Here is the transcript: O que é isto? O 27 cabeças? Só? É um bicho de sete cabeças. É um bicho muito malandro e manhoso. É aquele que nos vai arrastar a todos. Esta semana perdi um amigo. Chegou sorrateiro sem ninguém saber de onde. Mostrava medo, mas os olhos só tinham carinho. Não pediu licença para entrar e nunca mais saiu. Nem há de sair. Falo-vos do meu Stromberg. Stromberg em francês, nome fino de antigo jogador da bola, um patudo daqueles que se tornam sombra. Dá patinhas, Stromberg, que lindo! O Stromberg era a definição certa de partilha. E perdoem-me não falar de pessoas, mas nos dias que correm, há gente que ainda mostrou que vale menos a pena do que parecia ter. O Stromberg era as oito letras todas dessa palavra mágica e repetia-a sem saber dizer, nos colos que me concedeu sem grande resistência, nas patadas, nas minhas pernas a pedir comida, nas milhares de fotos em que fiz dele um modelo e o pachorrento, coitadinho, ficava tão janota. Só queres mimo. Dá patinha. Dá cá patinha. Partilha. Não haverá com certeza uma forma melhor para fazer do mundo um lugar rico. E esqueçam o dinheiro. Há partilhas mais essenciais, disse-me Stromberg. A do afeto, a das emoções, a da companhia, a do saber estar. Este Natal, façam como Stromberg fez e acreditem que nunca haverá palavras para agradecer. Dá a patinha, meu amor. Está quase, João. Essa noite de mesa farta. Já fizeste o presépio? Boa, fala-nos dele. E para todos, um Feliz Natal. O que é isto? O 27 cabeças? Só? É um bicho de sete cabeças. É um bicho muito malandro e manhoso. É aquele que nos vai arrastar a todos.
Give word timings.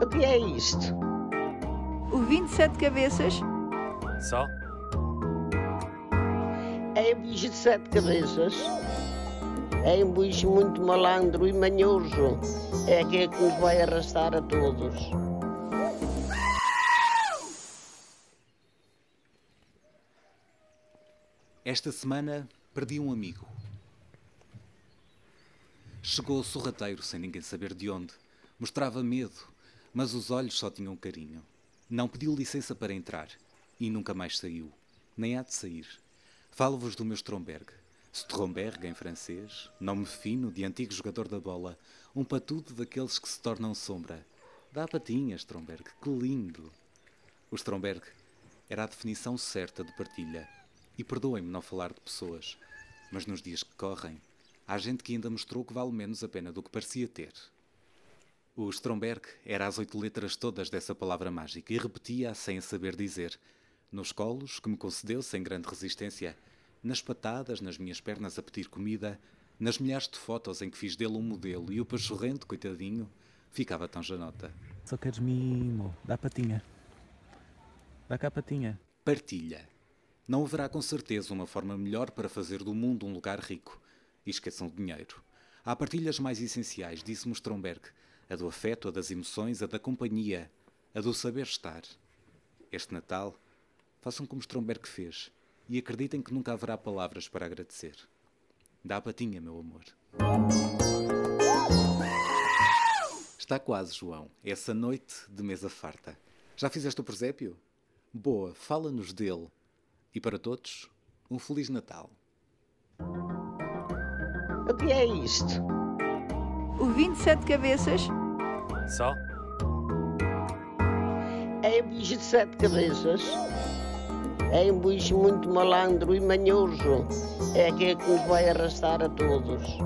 O 0.00 0.06
que 0.06 0.24
é 0.24 0.38
isto? 0.38 0.94
O 2.12 2.18
27 2.18 2.78
cabeças? 2.78 3.34
Só? 4.30 4.46
É 6.94 7.14
um 7.16 7.22
bicho 7.22 7.48
de 7.48 7.56
sete 7.56 7.90
cabeças. 7.90 8.54
É 9.84 10.04
um 10.04 10.12
bicho 10.12 10.48
muito 10.48 10.80
malandro 10.80 11.48
e 11.48 11.52
manhoso. 11.52 12.38
É 12.86 13.00
aquele 13.00 13.28
que 13.28 13.42
nos 13.42 13.58
vai 13.60 13.82
arrastar 13.82 14.36
a 14.36 14.40
todos. 14.40 14.94
Esta 21.64 21.90
semana 21.90 22.48
perdi 22.72 23.00
um 23.00 23.12
amigo. 23.12 23.44
Chegou 26.02 26.42
sorrateiro 26.44 27.02
sem 27.02 27.18
ninguém 27.18 27.42
saber 27.42 27.74
de 27.74 27.90
onde. 27.90 28.14
Mostrava 28.58 29.02
medo, 29.02 29.57
mas 29.92 30.14
os 30.14 30.30
olhos 30.30 30.58
só 30.58 30.70
tinham 30.70 30.96
carinho. 30.96 31.44
Não 31.88 32.08
pediu 32.08 32.34
licença 32.34 32.74
para 32.74 32.92
entrar 32.92 33.28
e 33.80 33.90
nunca 33.90 34.12
mais 34.14 34.38
saiu. 34.38 34.70
Nem 35.16 35.36
há 35.36 35.42
de 35.42 35.54
sair. 35.54 35.86
Falo-vos 36.50 36.94
do 36.94 37.04
meu 37.04 37.14
Stromberg. 37.14 37.66
Stromberg 38.12 38.86
em 38.86 38.94
francês, 38.94 39.70
nome 39.78 40.04
fino 40.06 40.50
de 40.50 40.64
antigo 40.64 40.92
jogador 40.92 41.28
da 41.28 41.38
bola, 41.38 41.78
um 42.14 42.24
patudo 42.24 42.74
daqueles 42.74 43.18
que 43.18 43.28
se 43.28 43.40
tornam 43.40 43.74
sombra. 43.74 44.26
Dá 44.72 44.88
patinhas, 44.88 45.42
Stromberg, 45.42 45.84
que 46.02 46.10
lindo! 46.10 46.72
O 47.50 47.56
Stromberg 47.56 48.02
era 48.68 48.84
a 48.84 48.86
definição 48.86 49.38
certa 49.38 49.82
de 49.82 49.96
partilha. 49.96 50.48
E 50.98 51.04
perdoem-me 51.04 51.48
não 51.48 51.62
falar 51.62 51.92
de 51.92 52.00
pessoas, 52.00 52.58
mas 53.12 53.24
nos 53.24 53.40
dias 53.40 53.62
que 53.62 53.74
correm, 53.76 54.20
há 54.66 54.76
gente 54.76 55.02
que 55.02 55.12
ainda 55.12 55.30
mostrou 55.30 55.64
que 55.64 55.72
vale 55.72 55.92
menos 55.92 56.24
a 56.24 56.28
pena 56.28 56.52
do 56.52 56.62
que 56.62 56.70
parecia 56.70 57.06
ter. 57.06 57.32
O 58.60 58.68
Stromberg 58.70 59.22
era 59.46 59.68
as 59.68 59.78
oito 59.78 59.96
letras 59.96 60.34
todas 60.34 60.68
dessa 60.68 60.92
palavra 60.92 61.30
mágica 61.30 61.72
e 61.72 61.78
repetia-a 61.78 62.34
sem 62.34 62.60
saber 62.60 62.96
dizer, 62.96 63.38
nos 63.92 64.10
colos 64.10 64.58
que 64.58 64.68
me 64.68 64.76
concedeu 64.76 65.22
sem 65.22 65.44
grande 65.44 65.68
resistência, 65.68 66.36
nas 66.82 67.00
patadas, 67.00 67.60
nas 67.60 67.78
minhas 67.78 68.00
pernas 68.00 68.36
a 68.36 68.42
pedir 68.42 68.68
comida, 68.68 69.16
nas 69.60 69.78
milhares 69.78 70.08
de 70.08 70.18
fotos 70.18 70.60
em 70.60 70.68
que 70.68 70.76
fiz 70.76 70.96
dele 70.96 71.12
um 71.12 71.22
modelo 71.22 71.72
e 71.72 71.80
o 71.80 71.84
pachorrento, 71.84 72.48
coitadinho, 72.48 73.08
ficava 73.48 73.86
tão 73.86 74.02
janota. 74.02 74.52
Só 74.84 74.96
queres 74.96 75.20
mimo. 75.20 75.96
Dá 76.04 76.18
patinha. 76.18 76.60
Dá 78.08 78.18
cá 78.18 78.28
patinha. 78.28 78.76
Partilha. 79.04 79.68
Não 80.26 80.42
haverá 80.42 80.68
com 80.68 80.82
certeza 80.82 81.32
uma 81.32 81.46
forma 81.46 81.78
melhor 81.78 82.10
para 82.10 82.28
fazer 82.28 82.64
do 82.64 82.74
mundo 82.74 83.06
um 83.06 83.12
lugar 83.12 83.38
rico. 83.38 83.80
E 84.26 84.30
esqueçam 84.30 84.66
o 84.66 84.70
dinheiro. 84.72 85.22
Há 85.64 85.76
partilhas 85.76 86.18
mais 86.18 86.42
essenciais, 86.42 87.04
disse-me 87.04 87.34
Stromberg. 87.34 87.82
A 88.30 88.36
do 88.36 88.46
afeto, 88.46 88.88
a 88.88 88.90
das 88.90 89.10
emoções, 89.10 89.62
a 89.62 89.66
da 89.66 89.78
companhia, 89.78 90.50
a 90.94 91.00
do 91.00 91.14
saber 91.14 91.44
estar. 91.44 91.82
Este 92.70 92.92
Natal, 92.92 93.34
façam 94.00 94.26
como 94.26 94.40
Stromberg 94.40 94.86
fez 94.86 95.30
e 95.68 95.78
acreditem 95.78 96.20
que 96.20 96.34
nunca 96.34 96.52
haverá 96.52 96.76
palavras 96.76 97.28
para 97.28 97.46
agradecer. 97.46 97.96
Dá 98.84 98.98
a 98.98 99.00
patinha, 99.00 99.40
meu 99.40 99.58
amor. 99.58 99.82
Está 103.38 103.58
quase, 103.58 103.94
João. 103.94 104.30
Essa 104.44 104.74
noite 104.74 105.14
de 105.28 105.42
mesa 105.42 105.70
farta. 105.70 106.18
Já 106.54 106.68
fizeste 106.68 107.00
o 107.00 107.04
presépio? 107.04 107.56
Boa, 108.12 108.54
fala-nos 108.54 109.12
dele. 109.12 109.48
E 110.14 110.20
para 110.20 110.38
todos, 110.38 110.88
um 111.30 111.38
Feliz 111.38 111.68
Natal. 111.68 112.10
O 114.70 114.76
que 114.76 114.92
é 114.92 115.06
isto? 115.06 115.87
O 116.80 116.86
27 116.86 117.44
cabeças? 117.44 118.08
Só? 118.96 119.14
É 121.62 121.82
um 121.82 121.88
bicho 121.88 122.16
de 122.16 122.22
sete 122.22 122.56
cabeças. 122.56 123.22
É 124.52 124.70
um 124.72 124.78
bicho 124.78 125.18
muito 125.18 125.48
malandro 125.48 126.14
e 126.14 126.20
manhoso. 126.20 127.04
É 127.54 127.68
aquele 127.68 127.96
que 127.96 128.10
nos 128.10 128.22
vai 128.28 128.48
arrastar 128.48 129.02
a 129.02 129.08
todos. 129.08 129.78